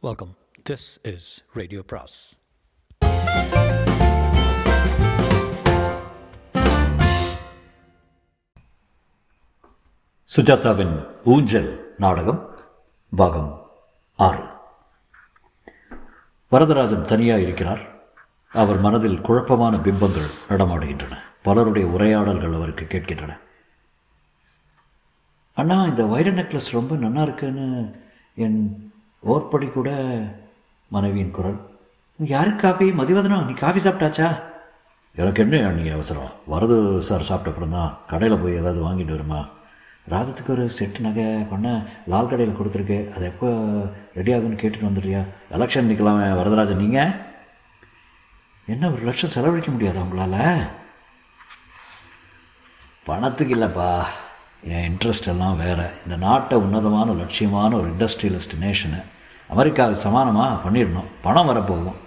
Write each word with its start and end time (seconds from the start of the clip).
Welcome 0.00 0.36
this 0.70 0.98
is 1.02 1.44
radio 1.52 1.82
பிராஸ் 1.86 2.40
சுஜாதாவின் 10.36 11.06
ஊஞ்சல் 11.24 11.94
நாடகம் 11.98 12.48
பாகம் 13.16 13.70
ஆறு. 14.16 14.44
வரதராஜன் 16.52 17.02
தனியாக 17.02 17.40
இருக்கிறார். 17.40 17.80
அவர் 18.48 18.80
மனதில் 18.80 19.20
குழப்பமான 19.20 19.76
பிம்பங்கள் 19.76 20.30
நடமாடுகின்றன. 20.48 21.18
பலருடைய 21.42 21.88
உரையாடல்கள் 21.88 22.52
அவருக்கு 22.52 22.84
கேட்கின்றன. 22.84 23.38
அண்ணா 25.54 25.84
இந்த 25.84 26.04
வைர 26.04 26.30
நெக்லஸ் 26.30 26.70
ரொம்ப 26.70 26.94
நல்லா 26.94 27.22
இருக்குன்னு 27.22 27.94
என் 28.34 28.87
ஓர்படி 29.22 29.72
கூட 29.72 29.90
மனைவியின் 30.88 31.30
குரல். 31.30 31.58
யாருக்கு 32.18 32.60
காபி? 32.60 32.86
மதிவதனம் 32.90 33.46
நீ 33.46 33.52
காஃபி 33.52 33.80
சாப்பிட்டாச்சா? 33.80 34.28
எனக்கு 35.16 35.42
என்ன 35.42 35.70
நீ 35.70 35.88
அவசரம்? 35.88 36.30
வரது 36.52 36.98
சார் 36.98 37.22
சாப்பிட்ட 37.22 37.50
அப்புறம் 37.50 37.70
தான் 37.70 37.98
கடையில் 38.10 38.38
போய் 38.38 38.58
ஏதாவது 38.60 38.80
வாங்கிட்டு 38.86 39.16
வருமா? 39.16 39.48
ராதத்துக்கு 40.08 40.52
ஒரு 40.52 40.70
செட்டு 40.78 40.98
நகை 40.98 41.24
பண்ண 41.24 41.86
லால் 42.06 42.28
கடையில் 42.28 42.56
கொடுத்துருக்கு. 42.58 43.12
அது 43.14 43.24
எப்போ 43.26 43.48
ரெடி 44.14 44.32
ஆகுன்னு 44.32 44.60
கேட்டுட்டு 44.62 44.88
வந்துடுறியா? 44.88 45.22
எலெக்ஷன் 45.56 45.90
நிற்கலாமே 45.90 46.28
வரதராஜன் 46.40 46.82
நீங்கள் 46.84 47.12
என்ன 48.66 48.90
ஒரு 48.90 49.02
லட்சம் 49.02 49.30
செலவழிக்க 49.30 49.70
முடியாதா 49.70 50.06
உங்களால்? 50.06 50.64
பணத்துக்கு 53.04 53.56
இல்லைப்பா. 53.56 53.90
என் 54.62 54.86
இன்ட்ரெஸ்ட் 54.90 55.28
எல்லாம் 55.28 55.56
வேறு. 55.56 55.90
இந்த 56.04 56.16
நாட்டை 56.16 56.58
உன்னதமான 56.58 57.12
லட்சியமான 57.12 57.74
ஒரு 57.74 57.90
இண்டஸ்ட்ரியலிஸ்ட் 57.90 58.56
நேஷனு 58.60 59.00
அமெரிக்காவுக்கு 59.48 60.02
சமானமாக 60.08 60.58
பண்ணிடணும். 60.64 61.10
பணம் 61.22 61.46
வரப்போகும். 61.46 61.98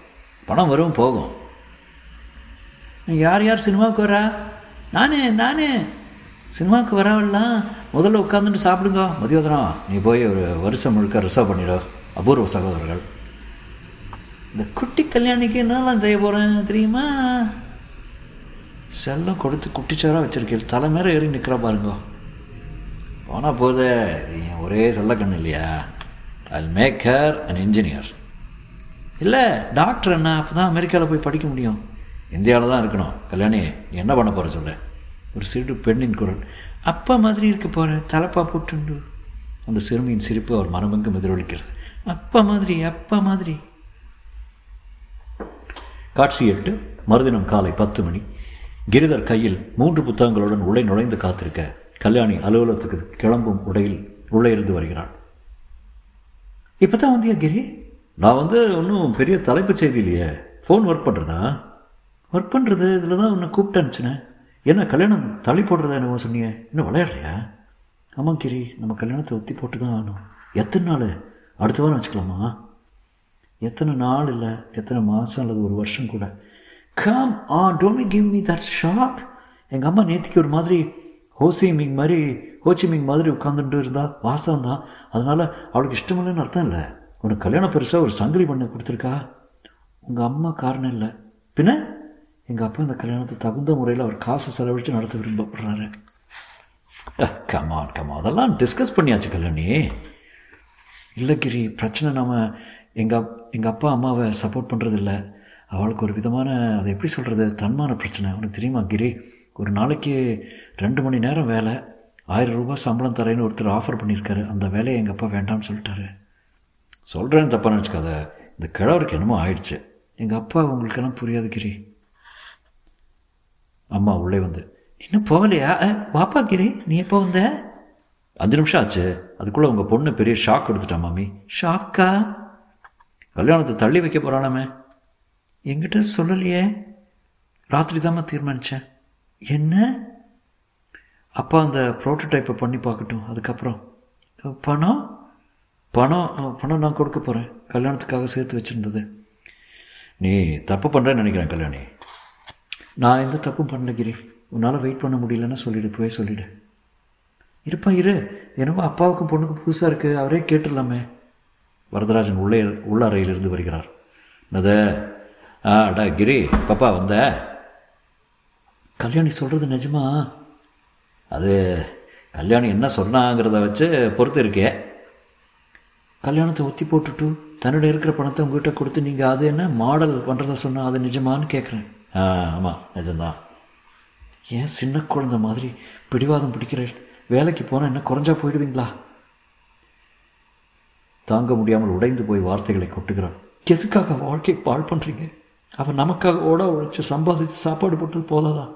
பணம் 0.45 0.67
வரும் 0.67 0.91
போகும். 0.91 1.31
யார் 3.07 3.43
யார் 3.43 3.57
சினிமாவுக்கு 3.57 4.03
வரா 4.05 4.31
நானே 4.91 5.27
நானே. 5.27 5.69
சினிமாவுக்கு 6.49 7.01
வரவெல்லாம் 7.01 7.63
முதல்ல 7.93 8.21
உட்காந்துட்டு 8.23 8.59
சாப்பிடுங்க. 8.63 9.09
மதியோதனம் 9.23 9.71
நீ 9.89 9.97
போய் 9.97 10.25
ஒரு 10.25 10.59
வருஷம் 10.61 10.93
முழுக்க 10.93 11.19
ரிசர்வ் 11.19 11.47
பண்ணிடும் 11.47 11.87
அபூர்வ 12.13 12.47
சகோதரர்கள். 12.47 13.01
இந்த 14.53 14.69
குட்டி 14.73 15.03
கல்யாணிக்கு 15.03 15.59
என்னெல்லாம் 15.63 15.97
செய்ய 15.97 16.17
போகிறேன் 16.17 16.65
தெரியுமா? 16.65 17.03
செல்லம் 19.05 19.37
கொடுத்து 19.37 19.69
குட்டிச்சோராக 19.69 20.23
வச்சுருக்கேன் 20.23 20.65
தலை 20.65 20.89
மேலே 20.89 21.13
ஏறி 21.13 21.27
நிற்கிற 21.27 21.57
பாருங்க. 21.57 21.91
போனால் 23.27 23.53
போதே 23.53 23.91
ஒரே 24.61 24.91
செல்ல 24.91 25.15
கண்ணு 25.15 25.33
இல்லையா? 25.33 25.85
I 26.57 26.59
make 26.77 27.01
her 27.09 27.35
an 27.49 27.59
engineer 27.65 28.07
இல்லை 29.23 29.43
டாக்டர் 29.79 30.13
என்ன 30.15 30.29
அப்போ 30.39 30.53
தான் 30.57 30.69
அமெரிக்காவில் 30.71 31.09
போய் 31.09 31.25
படிக்க 31.25 31.45
முடியும். 31.47 31.77
இந்தியாவில் 32.37 32.71
தான் 32.71 32.81
இருக்கணும். 32.83 33.13
கல்யாணி 33.31 33.59
நீ 33.91 33.97
என்ன 34.03 34.13
பண்ண 34.17 34.31
போகிற 34.31 34.53
சொல்ல. 34.55 34.71
ஒரு 35.35 35.45
சிறு 35.51 35.73
பெண்ணின் 35.85 36.17
குரல். 36.21 36.41
அப்பா 36.91 37.15
மாதிரி 37.25 37.45
இருக்க 37.51 37.67
போகிற 37.67 37.97
தலைப்பா 38.13 38.41
போட்டுண்டு. 38.51 38.95
அந்த 39.67 39.79
சிறுமியின் 39.87 40.25
சிரிப்பு 40.27 40.55
அவர் 40.57 40.73
மனமெங்கும் 40.75 41.17
எதிரொலிக்கிறது 41.19 41.71
அப்பா 42.15 42.41
மாதிரி 42.49 42.75
அப்பா 42.91 43.19
மாதிரி. 43.27 43.55
காட்சி 46.19 46.43
எட்டு 46.53 46.73
மறுதினம் 47.13 47.49
காலை 47.53 47.71
பத்து 47.83 48.01
மணி. 48.03 48.21
கிரிதர் 48.93 49.27
கையில் 49.31 49.57
மூன்று 49.79 50.03
புத்தகங்களுடன் 50.09 50.67
உள்ளே 50.69 50.83
நுழைந்து 50.91 51.17
காத்திருக்க 51.25 51.69
கல்யாணி 52.05 52.35
அலுவலகத்துக்கு 52.47 52.99
கிளம்பும் 53.23 53.63
உடையில் 53.71 53.99
உள்ளே 54.35 54.51
இருந்து 54.51 54.73
வருகிறாள். 54.79 55.11
இப்போ 56.81 56.95
தான் 56.97 57.13
வந்தியா 57.15 57.35
கிரி? 57.37 57.61
நான் 58.17 58.39
வந்து 58.41 58.59
ஒன்றும் 58.79 59.13
பெரிய 59.19 59.35
தலைப்பு 59.39 59.73
செய்தி 59.75 59.99
இல்லையே 59.99 60.29
ஃபோன் 60.65 60.87
ஒர்க் 60.89 61.07
பண்ணுறதா 61.07 61.39
ஒர்க் 62.33 62.53
பண்ணுறது 62.53 62.87
இதில் 62.97 63.19
தான் 63.21 63.33
உன்னை 63.35 63.47
கூப்பிட்டு 63.49 63.79
அனுப்பிச்சினேன் 63.81 64.19
என்ன 64.65 64.85
கல்யாணம் 64.85 65.25
தள்ளி 65.41 65.63
போடுறதா 65.63 65.97
என்னவோ 65.99 66.17
சொன்னீங்க 66.17 66.49
இன்னும் 66.71 66.87
விளையாடுறியா 66.89 67.33
ஆமாம் 68.13 68.37
கிரி 68.37 68.61
நம்ம 68.79 68.93
கல்யாணத்தை 68.93 69.33
ஒத்தி 69.37 69.53
போட்டு 69.53 69.77
தான் 69.77 69.93
ஆகணும். 69.93 70.21
எத்தனை 70.53 70.85
நாள்? 70.85 71.05
அடுத்த 71.59 71.79
வாரம் 71.81 71.97
வச்சுக்கலாமா? 71.97 72.39
எத்தனை 73.61 73.93
நாள் 73.95 74.27
இல்லை 74.27 74.49
எத்தனை 74.71 75.01
மாதம் 75.01 75.41
அல்லது 75.43 75.63
ஒரு 75.63 75.75
வருஷம் 75.75 76.07
கூட. 76.07 76.25
Come 76.97 77.33
ah 77.51 77.61
don't 77.81 78.07
give 78.07 78.27
me 78.33 78.41
that 78.41 78.67
shock 78.79 79.19
எங்கள் 79.71 79.89
அம்மா 79.91 80.03
நேற்றுக்கு 80.03 80.41
ஒரு 80.41 80.47
மாதிரி 80.47 80.77
ஹோசிமிங் 81.41 81.93
மாதிரி 81.99 82.17
ஹோச்சிமிங் 82.65 83.07
மாதிரி 83.11 83.29
உட்காந்துட்டு 83.35 83.77
இருந்தா 83.83 84.03
வாசம் 84.27 84.65
தான். 84.67 84.81
அதனால் 85.13 85.43
அவளுக்கு 85.73 85.97
இஷ்டமில்லைன்னு 85.99 86.43
அர்த்தம் 86.43 86.67
இல்லை. 86.67 86.83
உனக்கு 87.23 87.43
கல்யாணம் 87.45 87.73
பெருசாக 87.75 88.05
ஒரு 88.05 88.13
சங்கிலி 88.19 88.45
பண்ண 88.51 88.67
கொடுத்துருக்கா? 88.73 89.13
உங்கள் 90.07 90.27
அம்மா 90.29 90.51
காரணம் 90.63 90.93
இல்லை. 90.95 91.09
பின்ன? 91.57 91.73
எங்கள் 92.51 92.67
அப்பா 92.67 92.83
இந்த 92.85 92.95
கல்யாணத்தை 93.01 93.35
தகுந்த 93.43 93.73
முறையில் 93.79 94.05
அவர் 94.05 94.23
காசை 94.25 94.49
செலவழித்து 94.55 94.95
நடத்த 94.97 95.17
விரும்பப்படுறாரு. 95.17 95.87
கமான் 97.51 97.93
கமா 97.97 98.15
அதெல்லாம் 98.21 98.51
டிஸ்கஸ் 98.61 98.95
பண்ணியாச்சு 98.97 99.29
கல்யாணி. 99.35 99.65
இல்லை 101.19 101.35
கிரி 101.43 101.61
பிரச்சனை 101.79 102.09
நாம் 102.17 102.33
எங்கள் 103.01 103.29
எங்கள் 103.55 103.71
அப்பா 103.71 103.87
அம்மாவை 103.95 104.25
சப்போர்ட் 104.41 104.71
பண்ணுறதில்ல 104.71 105.11
அவளுக்கு 105.75 106.05
ஒரு 106.07 106.13
விதமான 106.17 106.49
அதை 106.77 106.89
எப்படி 106.93 107.11
சொல்கிறது 107.15 107.45
தன்மான 107.61 107.91
பிரச்சனை. 108.01 108.29
உனக்கு 108.37 108.57
தெரியுமா 108.57 108.81
கிரி? 108.93 109.09
ஒரு 109.61 109.71
நாளைக்கு 109.71 110.13
ரெண்டு 110.75 111.01
மணி 111.05 111.17
நேரம் 111.19 111.49
வேலை 111.53 111.73
ஆயிரம் 112.35 112.55
ரூபாய் 112.59 112.83
சம்பளம் 112.83 113.15
தரேன்னு 113.15 113.45
ஒருத்தர் 113.47 113.73
ஆஃபர் 113.77 113.99
பண்ணியிருக்காரு. 114.01 114.41
அந்த 114.53 114.65
வேலையை 114.75 114.95
எங்கள் 115.01 115.15
அப்பா 115.15 115.27
வேண்டாம்னு 115.37 115.67
சொல்லிட்டாரு. 115.69 116.05
சொல்கிறேன்னு 117.13 117.53
தப்பாக 117.53 117.73
நினச்சிக்காத. 117.75 118.09
இந்த 118.53 118.67
கிழவருக்கு 118.77 119.17
என்னமோ 119.17 119.35
ஆயிடுச்சு. 119.45 119.77
எங்கள் 120.15 120.37
அப்பா 120.37 120.63
உங்களுக்கெல்லாம் 120.65 121.17
புரியாது 121.21 121.49
கிரி. 121.55 121.71
அம்மா 123.97 124.13
உள்ளே 124.23 124.39
வந்து 124.39 124.61
இன்னும் 125.03 125.27
போகலையா? 125.29 125.71
வாப்பா 126.13 126.41
கிரி 126.51 126.67
நீ 126.85 126.97
எப்போ 126.97 127.19
வந்த? 127.19 127.39
அஞ்சு 128.43 128.57
நிமிஷம் 128.57 128.81
ஆச்சு. 128.83 129.05
அதுக்குள்ளே 129.39 129.69
உங்கள் 129.69 129.89
பொண்ணு 129.91 130.13
பெரிய 130.13 130.35
ஷாக் 130.45 130.67
கொடுத்துட்டா 130.67 130.99
மாமி. 130.99 131.25
ஷாக்கா 131.61 132.09
கல்யாணத்தை 133.39 133.75
தள்ளி 133.75 133.99
வைக்க 133.99 134.19
போகிறானாமே 134.19 134.63
என்கிட்ட 135.71 136.03
சொல்லலையே. 136.17 136.63
ராத்திரி 137.73 137.99
தாம்மா 137.99 138.23
தீர்மானித்தேன் 138.31 138.85
என்ன? 139.47 140.05
அப்பா 141.33 141.63
அந்த 141.63 141.79
ப்ரோட்டோடைப்பை 141.79 142.51
பண்ணி 142.51 142.77
பார்க்கட்டும் 142.77 143.29
அதுக்கப்புறம். 143.29 143.93
பணம்? 144.61 145.29
பணம் 145.91 146.57
பணம் 146.61 146.79
நான் 146.79 146.93
கொடுக்க 146.93 147.19
போகிறேன் 147.19 147.49
கல்யாணத்துக்காக 147.67 148.23
சேர்த்து 148.23 148.61
வச்சுருந்தது. 148.61 149.07
நீ 150.17 150.55
தப்பு 150.55 150.89
பண்ணுறேன்னு 150.89 151.13
நினைக்கிறேன் 151.13 151.47
கல்யாணி. 151.47 151.77
நான் 152.93 153.19
எந்த 153.19 153.37
தப்பும் 153.37 153.67
பண்ணல 153.67 153.95
கிரி. 153.95 154.15
உன்னால் 154.47 154.79
வெயிட் 154.79 154.99
பண்ண 154.99 155.17
முடியலன்னா 155.17 155.53
சொல்லிடு 155.53 155.87
போய் 155.87 156.15
சொல்லிவிடு 156.17 156.59
இருப்பா 157.69 157.91
இரு. 157.91 158.15
என்னவோ 158.55 158.83
அப்பாவுக்கும் 158.83 159.29
பொண்ணுக்கும் 159.29 159.61
புதுசாக 159.65 159.91
இருக்குது 159.91 160.15
அவரே 160.15 160.37
கேட்டுடலாமே. 160.37 161.07
வரதராஜன் 161.91 162.35
உள்ளே 162.35 162.61
உள்ள 162.63 163.05
அறையிலிருந்து 163.05 163.49
வருகிறார். 163.49 163.85
என்னது 164.53 165.07
ஆ 165.65 165.89
டா 165.89 166.07
கிரி 166.07 166.45
பாப்பா 166.45 166.97
வந்த. 166.97 167.49
கல்யாணி 169.01 169.29
சொல்கிறது 169.29 169.65
நிஜமா? 169.65 170.03
அது 171.31 171.51
கல்யாணி 172.31 172.67
என்ன 172.67 172.87
சொன்னாங்கிறத 172.97 173.59
வச்சு 173.59 174.13
பொறுத்து 174.17 174.43
இருக்கே 174.43 174.69
கல்யாணத்தை 176.23 176.65
ஒத்தி 176.65 176.85
போட்டுட்டு 176.85 177.27
தன்னோட 177.63 177.83
இருக்கிற 177.83 178.13
பணத்தை 178.13 178.45
உங்ககிட்ட 178.45 178.71
கொடுத்து 178.71 179.01
நீங்கள் 179.01 179.27
அது 179.27 179.45
என்ன 179.45 179.67
மாடல் 179.67 180.15
பண்ணுறத 180.27 180.53
சொன்னால் 180.53 180.85
அது 180.85 180.99
நிஜமான்னு 180.99 181.47
கேட்குறேன் 181.53 181.85
ஆ 182.15 182.23
ஆமாம் 182.55 182.79
நிஜம்தான். 182.95 183.37
ஏன் 184.49 184.73
சின்ன 184.77 184.99
குழந்த 184.99 185.37
மாதிரி 185.37 185.69
பிடிவாதம் 186.09 186.53
பிடிக்கிற 186.53 186.81
வேலைக்கு 187.27 187.63
போனால் 187.63 187.89
என்ன 187.89 188.01
குறைஞ்சா 188.09 188.33
போயிடுவீங்களா? 188.41 188.87
தாங்க 191.27 191.53
முடியாமல் 191.55 191.89
உடைந்து 191.89 192.23
போய் 192.23 192.39
வார்த்தைகளை 192.39 192.87
கொட்டுகிறான். 192.87 193.37
எதுக்காக 193.67 194.13
வாழ்க்கை 194.13 194.53
பாழ் 194.53 194.89
பண்ணுறீங்க 194.89 195.25
அவன் 195.71 195.99
நமக்காக 195.99 196.37
ஓட 196.51 196.61
உழைச்சி 196.65 197.01
சம்பாதிச்சு 197.09 197.57
சாப்பாடு 197.65 197.97
போட்டது 197.97 198.25
போதாதான் 198.31 198.71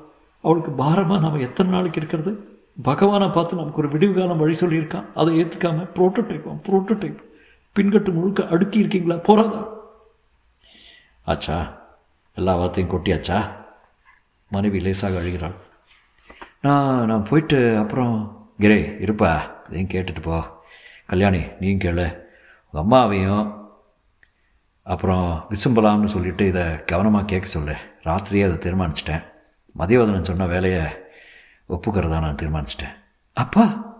அவளுக்கு 0.46 0.72
பாரமாக 0.72 1.20
நாம் 1.20 1.40
எத்தனை 1.40 1.72
நாளைக்கு 1.72 1.98
இருக்கிறது? 1.98 2.60
பகவானை 2.84 3.28
பார்த்து 3.28 3.56
நமக்கு 3.56 3.78
ஒரு 3.78 3.90
விடிவு 3.90 4.14
காலம் 4.14 4.38
வழி 4.38 4.60
சொல்லியிருக்கான் 4.60 5.06
அதை 5.16 5.44
ஏற்றுக்காம 5.44 5.88
ப்ரோட்டோடைப் 5.96 6.60
ப்ரோட்டோடைப் 6.70 7.24
பின்கட்டு 7.76 8.14
முழுக்க 8.14 8.48
அடுக்கி 8.48 8.78
இருக்கீங்களா? 8.78 9.20
போறாதா? 9.20 9.68
ஆச்சா 11.26 11.82
எல்லா 12.36 12.56
வார்த்தையும் 12.56 12.98
கொட்டியாச்சா? 12.98 13.42
மனைவி 14.48 14.80
லேசாக 14.80 15.20
அழுகிறாள். 15.20 15.56
நான் 16.62 17.06
நான் 17.06 17.24
போயிட்டு 17.24 17.78
அப்புறம் 17.78 18.48
கிரே 18.60 18.82
இருப்பா. 18.82 19.50
இதையும் 19.70 19.90
கேட்டுட்டு 19.90 20.22
போ. 20.22 20.44
கல்யாணி 21.06 21.42
நீயும் 21.60 21.80
கேளு. 21.80 22.18
உங்கள் 22.72 23.00
அம்மாவையும் 23.00 23.64
அப்புறம் 24.84 25.46
விசும்பலாம்னு 25.50 26.06
சொல்லிட்டு 26.06 26.48
இதை 26.48 26.86
கவனமாக 26.86 27.26
கேட்க 27.26 27.48
சொல்லு. 27.48 27.76
ராத்திரியே 28.04 28.44
அதை 28.46 28.58
தீர்மானிச்சிட்டேன். 28.58 29.24
மதியவதனன் 29.80 30.24
சொன்ன 30.24 30.46
வேலையை 30.46 30.84
ஒப்புக்கிறதா 31.70 32.20
நான் 32.20 32.36
தீர்மானிச்சிட்டேன். 32.36 32.96
அப்பா! 33.34 33.94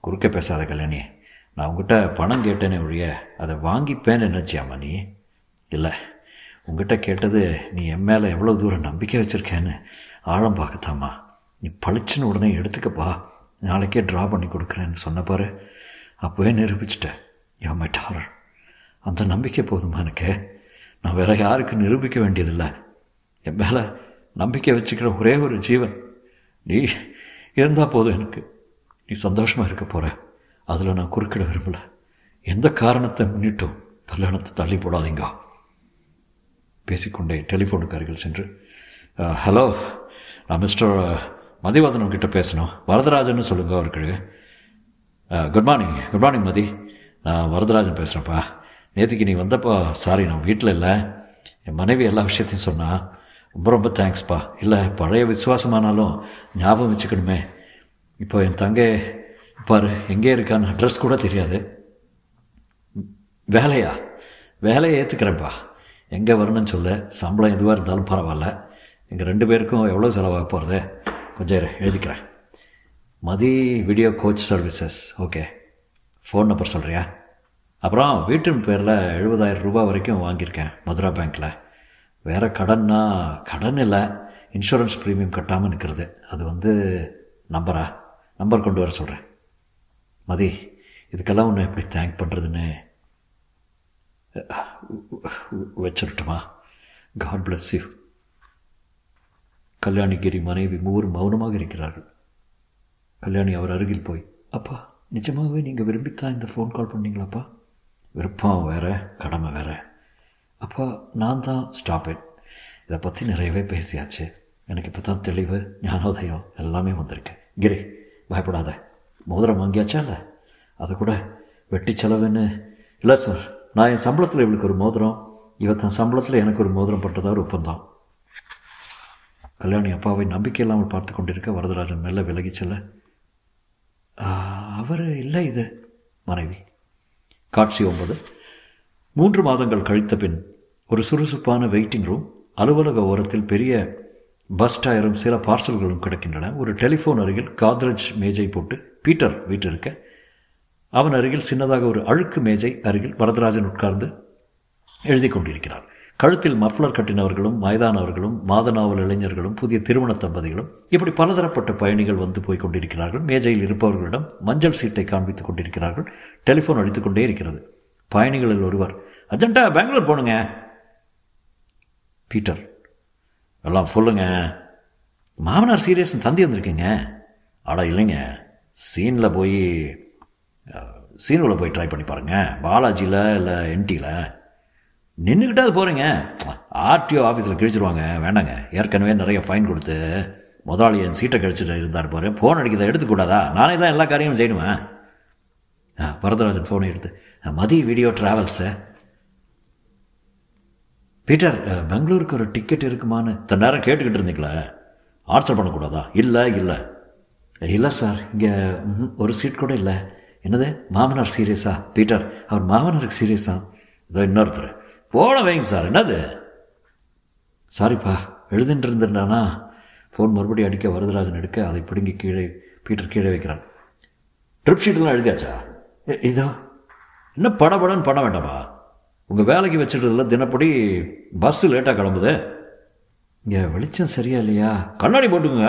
குறுக்க 0.00 0.28
பேசாத 0.28 0.64
கல்யாணி 0.64 1.02
நான் 1.54 1.66
உங்ககிட்ட 1.66 2.08
பணம் 2.08 2.44
கேட்டேனே 2.44 2.82
ஒழிய 2.82 3.34
அதை 3.38 3.54
வாங்கிப்பேன்னு 3.54 4.28
நினச்சியாமா 4.28 4.76
நீ? 4.76 5.04
இல்லை 5.68 5.90
உங்ககிட்ட 6.64 6.98
கேட்டது 6.98 7.68
நீ 7.72 7.86
என் 7.86 8.02
மேலே 8.02 8.30
எவ்வளோ 8.30 8.54
தூரம் 8.54 8.80
நம்பிக்கை 8.80 9.20
வச்சுருக்கேன்னு 9.20 9.80
ஆழம் 10.22 10.56
பார்க்கத்தாம்மா. 10.56 11.10
நீ 11.58 11.70
பளிச்சுன்னு 11.86 12.22
உடனே 12.22 12.54
எடுத்துக்கப்பா 12.54 13.20
நாளைக்கே 13.58 14.00
ட்ரா 14.00 14.30
பண்ணி 14.30 14.46
கொடுக்குறேன்னு 14.46 14.92
சொன்ன 14.92 15.22
அப்போவே 16.20 16.52
நிரூபிச்சிட்டேன். 16.52 17.18
யோ 17.60 17.74
மை 17.74 17.88
டாரர் 17.92 18.28
அந்த 19.00 19.24
நம்பிக்கை 19.24 19.64
போதுமா 19.64 19.98
எனக்கு? 19.98 20.60
நான் 21.02 21.14
வேற 21.14 21.36
யாருக்கு 21.36 21.76
நிரூபிக்க 21.76 22.20
வேண்டியதில்லை. 22.20 22.66
என் 23.42 23.54
மேலே 23.54 23.80
நம்பிக்கை 24.36 24.72
வச்சுக்கிற 24.76 25.08
ஒரே 25.20 25.34
ஒரு 25.44 25.56
ஜீவன். 25.68 25.94
நீ 26.66 26.78
இருந்தால் 27.60 27.92
போதும் 27.94 28.16
எனக்கு. 28.18 28.40
நீ 29.06 29.14
சந்தோஷமாக 29.26 29.68
இருக்க 29.68 29.84
போகிற 29.84 30.06
அதில் 30.72 30.98
நான் 30.98 31.14
குறுக்கிட 31.14 31.44
விரும்பல. 31.50 31.78
எந்த 32.46 32.66
காரணத்தை 32.82 33.24
முன்னிட்டும் 33.32 33.76
கல்யாணத்தை 34.10 34.50
தள்ளி 34.60 34.76
போடாதீங்க. 34.82 35.24
பேசிக்கொண்டே 36.88 37.36
டெலிஃபோனுக்கு 37.50 37.96
அருகில் 37.96 38.22
சென்று 38.24 38.44
ஹலோ 39.44 39.64
நான் 40.46 40.62
மிஸ்டர் 40.64 40.94
மதிவதனம் 41.66 42.12
கிட்ட 42.14 42.28
பேசணும். 42.36 42.70
வரதராஜன் 42.90 43.48
சொல்லுங்க 43.50 43.74
அவருக்கு. 43.78 44.14
Good 45.54 45.68
morning 45.68 45.96
good 46.10 46.24
morning 46.24 46.46
Mathi. 46.48 46.64
நான் 47.26 47.50
வரதராஜன் 47.54 47.98
பேசுகிறேன்ப்பா 48.00 48.40
நேற்றுக்கு 48.96 49.28
நீ 49.28 49.34
வந்தப்போ 49.40 49.72
சாரி 50.04 50.22
நான் 50.30 50.46
வீட்டில் 50.48 50.72
இல்லை. 50.76 50.92
என் 51.66 51.78
மனைவி 51.80 52.04
எல்லா 52.10 52.22
விஷயத்தையும் 52.28 52.68
சொன்னால் 52.68 53.00
ரொம்ப 53.54 53.70
ரொம்ப 53.70 53.88
தேங்க்ஸ்ப்பா 53.88 54.38
இல்லை 54.60 54.78
பழைய 54.88 55.24
விசுவாசமானாலும் 55.26 56.22
ஞாபகம் 56.56 56.92
வச்சுக்கணுமே. 56.92 57.38
இப்போ 58.16 58.44
என் 58.44 58.54
தங்கை 58.54 58.88
பாரு 59.64 59.90
எங்கே 60.08 60.34
இருக்கான்னு 60.34 60.70
அட்ரஸ் 60.72 61.00
கூட 61.00 61.16
தெரியாது. 61.16 61.58
வேலையா? 63.48 63.92
வேலையை 64.58 64.96
ஏற்றுக்கிறேன்ப்பா 65.00 65.50
எங்கே 66.08 66.32
வரணும்னு 66.32 66.72
சொல்ல. 66.74 67.06
சம்பளம் 67.06 67.54
எதுவாக 67.56 67.76
இருந்தாலும் 67.76 68.10
பரவாயில்ல. 68.10 68.48
எங்கள் 69.08 69.26
ரெண்டு 69.26 69.46
பேருக்கும் 69.46 69.86
எவ்வளோ 69.86 70.08
செலவாக 70.08 70.46
போகிறது 70.46 70.78
கொஞ்சம் 71.38 71.58
எழுதிக்கிறேன். 71.84 72.22
Mathi 73.22 73.82
video 73.82 74.10
coach 74.10 74.52
services 74.52 74.98
okay 75.18 75.42
phone 76.24 76.48
number 76.50 76.72
சொல்கிறியா 76.72 77.02
அப்புறம் 77.78 78.24
வீட்டின் 78.24 78.60
பேரில் 78.60 78.94
எழுபதாயிரம் 79.18 79.62
ரூபாய் 79.62 79.84
வரைக்கும் 79.84 80.22
வாங்கியிருக்கேன் 80.22 80.70
மதுரா 80.84 81.08
பேங்க்கில் 81.08 81.50
வேறு 82.28 82.46
கடன்னா 82.46 83.00
கடன் 83.50 83.78
இல்லை. 83.84 84.02
இன்சூரன்ஸ் 84.56 85.00
ப்ரீமியம் 85.02 85.36
கட்டாமல் 85.36 85.72
நிற்கிறது 85.72 86.04
அது 86.30 86.42
வந்து 86.44 86.70
நம்பரா? 87.50 87.84
நம்பர் 88.36 88.64
கொண்டு 88.64 88.82
வர 88.82 88.90
சொல்கிறேன் 88.90 89.24
மதி 90.30 90.48
இதுக்கெல்லாம் 91.12 91.48
ஒன்று 91.50 91.66
எப்படி 91.68 91.86
தேங்க் 91.86 92.20
பண்ணுறதுன்னு 92.20 92.66
வச்சிருட்டுமா? 95.84 96.38
காட் 97.18 97.44
பிளஸ் 97.46 97.70
யூ 97.76 97.80
கல்யாணிகிரி 99.86 100.42
மனைவி 100.42 100.76
மூவரும் 100.76 101.14
மௌனமாக 101.16 101.54
இருக்கிறார்கள். 101.54 102.06
கல்யாணி 103.18 103.52
அவர் 103.54 103.70
அருகில் 103.70 104.06
போய் 104.08 104.22
அப்பா 104.50 104.76
நிஜமாகவே 105.16 105.60
நீங்கள் 105.60 105.86
விரும்பித்தான் 105.86 106.34
இந்த 106.36 106.46
ஃபோன் 106.52 106.74
கால் 106.74 106.92
பண்ணீங்களாப்பா? 106.92 107.42
விருப்பம் 108.10 108.66
வேறு 108.70 108.92
கடமை 109.22 109.50
வேறு. 109.52 109.76
அப்பா 110.64 110.86
நான் 111.20 111.44
தான் 111.46 111.72
ஸ்டாப் 111.78 112.08
இட் 112.12 112.24
இதை 112.86 112.98
பற்றி 113.04 113.26
நிறையவே 113.26 113.62
பேசியாச்சு. 113.72 114.24
எனக்கு 114.70 114.88
இப்போ 114.90 115.02
தான் 115.06 115.22
தெளிவு 115.28 115.58
ஞானோதயம் 115.82 116.42
எல்லாமே 116.62 116.92
வந்திருக்கு. 116.98 117.32
கிரி 117.62 117.78
பயப்படாத. 118.28 118.70
மோதிரம் 119.30 119.60
வாங்கியாச்சா 119.60 120.00
இல்லை? 120.04 120.18
அதை 120.76 120.96
கூட 120.96 121.12
வெட்டி 121.68 121.92
செலவுன்னு. 121.92 122.44
இல்லை 123.00 123.16
சார் 123.24 123.42
நான் 123.76 123.92
என் 123.94 124.04
சம்பளத்தில் 124.04 124.44
இவளுக்கு 124.44 124.68
ஒரு 124.68 124.76
மோதிரம் 124.82 125.16
இவ 125.64 125.74
தன் 125.82 125.98
சம்பளத்தில் 125.98 126.40
எனக்கு 126.42 126.62
ஒரு 126.64 126.72
மோதிரம் 126.78 127.02
பட்டதாக 127.04 127.34
ஒரு 127.36 127.44
ஒப்பந்தம் 127.46 127.80
கல்யாணி 129.62 129.90
அப்பாவை 129.96 130.24
நம்பிக்கை 130.34 130.62
இல்லாமல் 130.64 130.92
பார்த்து 130.92 131.12
கொண்டிருக்க 131.12 131.50
வரதராஜன் 131.50 132.04
மேலே 132.04 132.20
விலகி 132.28 132.52
செல்ல. 132.52 132.74
அவர் 134.80 135.06
இல்லை 135.24 135.42
இது 135.50 135.64
மனைவி. 136.24 136.58
காட்சி 137.50 137.82
ஒன்பது. 137.90 138.14
மூன்று 139.16 139.40
மாதங்கள் 139.42 139.88
கழித்த 139.88 140.14
பின் 140.16 140.38
ஒரு 140.90 141.02
சுறுசுறுப்பான 141.02 141.66
வெயிட்டிங் 141.66 142.04
ரூம் 142.04 142.24
அலுவலக 142.54 143.02
ஓரத்தில் 143.02 143.44
பெரிய 143.52 143.72
பஸ் 144.60 144.88
டயரும் 144.88 145.18
சில 145.22 145.36
பார்சல்களும் 145.36 146.02
கிடக்கின்றன. 146.04 146.56
ஒரு 146.56 146.70
டெலிஃபோன் 146.74 147.20
அருகில் 147.22 147.50
காத்ரேஜ் 147.60 148.06
மேஜை 148.16 148.46
போட்டு 148.46 148.76
பீட்டர் 149.02 149.36
வீட்டிருக்க 149.50 149.88
அவன் 150.92 151.12
அருகில் 151.12 151.46
சின்னதாக 151.50 151.84
ஒரு 151.88 152.06
அழுக்கு 152.06 152.40
மேஜை 152.40 152.80
அருகில் 152.82 153.14
வரதராஜன் 153.14 153.68
உட்கார்ந்து 153.70 154.06
எழுதி 155.02 155.28
கொண்டிருக்கிறார். 155.28 155.84
கழுத்தில் 156.16 156.56
மஃப்ளர் 156.62 156.96
கட்டினவர்களும் 156.96 157.60
வயதானவர்களும் 157.66 158.34
மாத 158.42 158.70
நாவல் 158.70 159.02
இளைஞர்களும் 159.04 159.54
புதிய 159.54 159.80
திருமண 159.80 160.12
தம்பதிகளும் 160.12 160.70
இப்படி 160.88 161.10
பலதரப்பட்ட 161.10 161.72
பயணிகள் 161.72 162.22
வந்து 162.24 162.40
போய் 162.40 162.56
கொண்டிருக்கிறார்கள். 162.56 163.20
மேஜையில் 163.20 163.64
இருப்பவர்களிடம் 163.66 164.26
மஞ்சள் 164.40 164.78
சீட்டை 164.80 165.04
காண்பித்துக் 165.04 165.48
கொண்டிருக்கிறார்கள். 165.50 166.06
டெலிஃபோன் 166.50 166.80
அடித்துக்கொண்டே 166.82 167.22
இருக்கிறது. 167.22 167.60
பயணிகளில் 168.08 168.66
ஒருவர் 168.70 168.94
அர்ஜென்ட்டா 169.30 169.62
பெங்களூர் 169.72 170.08
போகணுங்க 170.10 170.34
பீட்டர். 172.30 172.60
எல்லாம் 173.64 173.88
ஃபுல்லுங்க 173.90 174.24
மாமனார் 175.38 175.84
சீரியஸ் 175.86 176.14
தந்தி 176.18 176.46
வந்திருக்கீங்க. 176.46 176.86
அட 177.66 177.80
இல்லைங்க. 177.84 178.16
சீனில் 178.76 179.34
போய் 179.34 179.56
சீனில் 181.16 181.58
போய் 181.58 181.70
ட்ரை 181.70 181.88
பண்ணி 181.88 182.04
பாருங்கள் 182.04 182.52
பாலாஜியில் 182.62 183.18
இல்லை 183.36 183.56
என்டியில் 183.74 184.12
நின்றுக்கிட்டாது 185.18 185.72
போகிறீங்க 185.74 186.04
ஆர்டிஓ 186.84 187.22
ஆஃபீஸில் 187.30 187.58
கிழிச்சிருவாங்க. 187.58 188.02
வேண்டாங்க. 188.24 188.52
ஏற்கனவே 188.70 189.14
நிறைய 189.14 189.40
ஃபைன் 189.40 189.66
கொடுத்து 189.66 189.96
முதலாளி 190.66 190.98
என் 190.98 191.14
சீட்டை 191.14 191.40
கழிச்சிட்டு 191.40 191.76
இருந்தார் 191.76 192.08
பாரு. 192.08 192.28
ஃபோன் 192.30 192.60
அடிக்கிறத 192.60 192.88
எடுத்துக்கூடாதா 192.90 193.40
நானே 193.52 193.76
தான் 193.76 193.92
எல்லா 193.94 194.04
காரியமும் 194.04 194.38
செய்யணுமா? 194.40 194.70
ஆ, 195.98 196.06
வரதராஜன் 196.22 196.68
ஃபோனை 196.68 196.88
எடுத்து 196.88 197.10
மதி 197.58 197.82
வீடியோ 197.82 198.08
ட்ராவல்ஸு 198.10 198.68
பீட்டர் 201.30 201.86
பெங்களூருக்கு 201.86 202.34
ஒரு 202.34 202.50
டிக்கெட் 202.50 202.82
இருக்குமான்னு 202.82 203.40
இத்தனை 203.40 203.68
நேரம் 203.68 203.80
கேட்டுக்கிட்டு 203.80 204.18
இருந்தீங்களே? 204.18 204.72
ஆன்சர் 205.28 205.58
பண்ணக்கூடாதா? 205.58 206.08
இல்லை 206.12 206.54
இல்லை. 206.54 206.76
இல்லை 207.60 207.90
சார் 207.90 208.16
இங்கே 208.32 208.50
ஒரு 209.16 209.32
சீட் 209.32 209.54
கூட 209.54 209.74
இல்லை. 209.74 209.94
என்னது? 210.42 210.76
மாமனார் 210.90 211.34
சீரியஸா 211.36 211.84
பீட்டர் 211.92 212.46
அவர் 212.46 212.64
மாமனாருக்கு 212.66 213.18
சீரியஸா 213.20 213.62
இதோ 214.06 214.26
இன்னொருத்தர். 214.26 214.74
போன 215.10 215.42
வைங்க 215.42 215.60
சார் 215.60 215.92
என்னது? 215.92 216.38
சாரிப்பா 217.78 218.14
எழுதிட்டு 218.50 218.88
இருந்திருந்தானா? 218.88 219.70
ஃபோன் 220.16 220.32
மறுபடியும் 220.32 220.70
அடிக்க 220.70 220.88
வரதராஜன் 220.88 221.34
எடுக்க 221.34 221.66
அதை 221.66 221.80
பிடுங்கி 221.80 222.16
கீழே 222.16 222.56
பீட்டர் 222.82 223.08
கீழே 223.08 223.28
வைக்கிறான். 223.28 223.60
ட்ரிப் 224.66 224.84
ஷீட்லாம் 224.86 225.14
எழுதியாச்சா? 225.16 225.54
இதோ. 226.20 226.48
என்ன 227.34 227.48
படபடன்னு 227.58 228.02
பண்ண 228.02 228.20
வேண்டாமா? 228.20 228.78
உங்கள் 229.30 229.48
வேலைக்கு 229.50 229.80
வச்சுட்டதுல 229.80 230.22
தினப்படி 230.32 230.68
பஸ்ஸு 231.42 231.66
லேட்டாக 231.72 231.94
கிளம்புது. 231.98 232.32
இங்கே 233.44 233.60
வெளிச்சம் 233.74 234.14
சரியா 234.14 234.38
இல்லையா? 234.42 234.70
கண்ணாடி 235.02 235.26
போட்டுங்க 235.32 235.66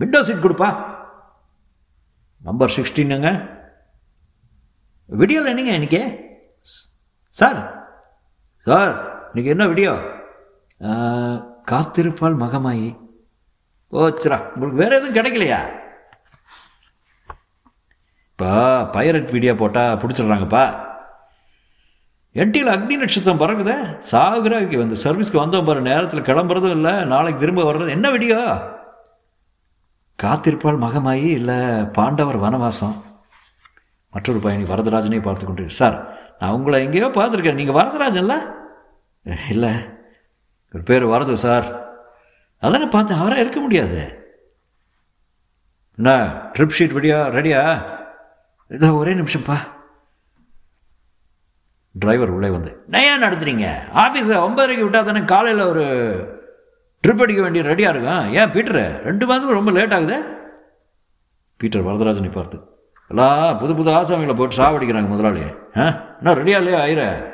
விண்டோ 0.00 0.20
சீட் 0.28 0.44
கொடுப்பா. 0.44 0.68
நம்பர் 2.46 2.74
சிக்ஸ்டீனுங்க 2.76 3.30
வீடியோவில் 5.20 5.50
என்னங்க 5.52 5.72
இன்னைக்கு? 5.78 6.02
சார் 7.38 7.60
சார் 8.66 8.92
இன்னைக்கு 9.28 9.52
என்ன 9.54 9.66
வீடியோ 9.72 9.92
காத்திருப்பால் 11.70 12.40
மகமாயி. 12.44 12.88
ஓச்சுரா 13.92 14.38
உங்களுக்கு 14.54 14.82
வேறு 14.82 14.96
எதுவும் 14.98 15.16
கிடைக்கலையா? 15.18 15.60
இப்போ 18.32 18.50
பைரட் 18.96 19.34
வீடியோ 19.36 19.54
போட்டால் 19.62 19.98
பிடிச்சிடுறாங்கப்பா. 20.02 20.64
என்டியில் 22.36 22.70
அக்னி 22.70 22.96
நட்சத்திரம் 22.96 23.40
பறக்குதே? 23.40 24.00
சாகுராக்கி 24.12 24.76
வந்து 24.76 24.96
சர்வீஸ்க்கு 25.04 25.40
வந்தோம் 25.42 25.64
பாரு 25.64 25.80
நேரத்தில் 25.80 26.20
கிளம்புறதும் 26.20 26.70
இல்லை 26.70 27.04
நாளைக்கு 27.04 27.40
திரும்ப 27.40 27.72
வர்றது. 27.72 27.88
என்ன 27.88 28.10
விடியோ? 28.10 28.40
காத்திருப்பால் 30.22 30.82
மகமாயி 30.82 31.30
இல்லை 31.30 31.54
பாண்டவர் 31.84 32.40
வனவாசம்? 32.40 32.96
மற்றொரு 34.10 34.38
பயணி 34.38 34.62
வரதராஜனே 34.62 35.22
பார்த்து 35.22 35.44
கொண்டு 35.44 35.70
சார் 35.70 36.18
நான் 36.38 36.50
உங்களை 36.50 36.84
எங்கேயோ 36.84 37.06
பார்த்துருக்கேன். 37.06 37.54
நீங்கள் 37.54 37.74
வரதராஜன்ல? 37.74 38.34
இல்லை. 39.50 39.72
ஒரு 40.72 40.82
பேர் 40.82 41.06
வரது 41.06 41.32
சார். 41.32 41.66
அதானே 42.58 42.86
பார்த்தேன் 42.86 43.18
அவராக 43.18 43.40
இருக்க 43.40 43.60
முடியாது. 43.60 44.24
என்ன 45.96 46.10
ட்ரிப் 46.52 46.76
ஷீட் 46.78 46.92
வீடியோ? 46.92 47.16
ரெடியா 47.16 47.84
இதோ 48.68 48.94
ஒரே 48.94 49.14
நிமிஷம்ப்பா 49.14 49.56
டிரைவர் 51.98 52.28
உள்ளே 52.28 52.48
வந்து 52.48 52.84
நையா 52.90 53.14
நடத்துறீங்க? 53.22 53.66
ஆஃபீஸை 53.94 54.36
ஒன்பதரைக்கு 54.46 54.86
விட்டா 54.86 55.02
தானே 55.02 55.22
காலையில் 55.24 55.62
ஒரு 55.62 55.84
ட்ரிப் 57.04 57.22
அடிக்க 57.22 57.42
வேண்டிய 57.42 57.64
ரெடியாக 57.64 57.90
இருக்கும் 57.90 58.32
ஏன் 58.32 58.50
பீட்டர் 58.50 59.02
ரெண்டு 59.02 59.26
மாதம் 59.26 59.50
ரொம்ப 59.50 59.70
லேட் 59.70 59.92
ஆகுது? 59.92 60.24
பீட்டர் 61.56 61.82
வரதராஜனை 61.82 62.30
பார்த்து 62.30 62.58
எல்லாம் 63.08 63.58
புது 63.58 63.74
புது 63.74 63.90
ஆசாமிகளை 63.90 64.36
போட்டு 64.36 64.56
சாவடிக்கிறாங்க 64.56 65.08
முதலாளி. 65.08 65.40
ஆ? 65.76 65.84
என்ன 66.18 66.34
ரெடியா 66.34 66.56
இல்லையா? 66.56 66.80
ஆயிர 66.80 67.32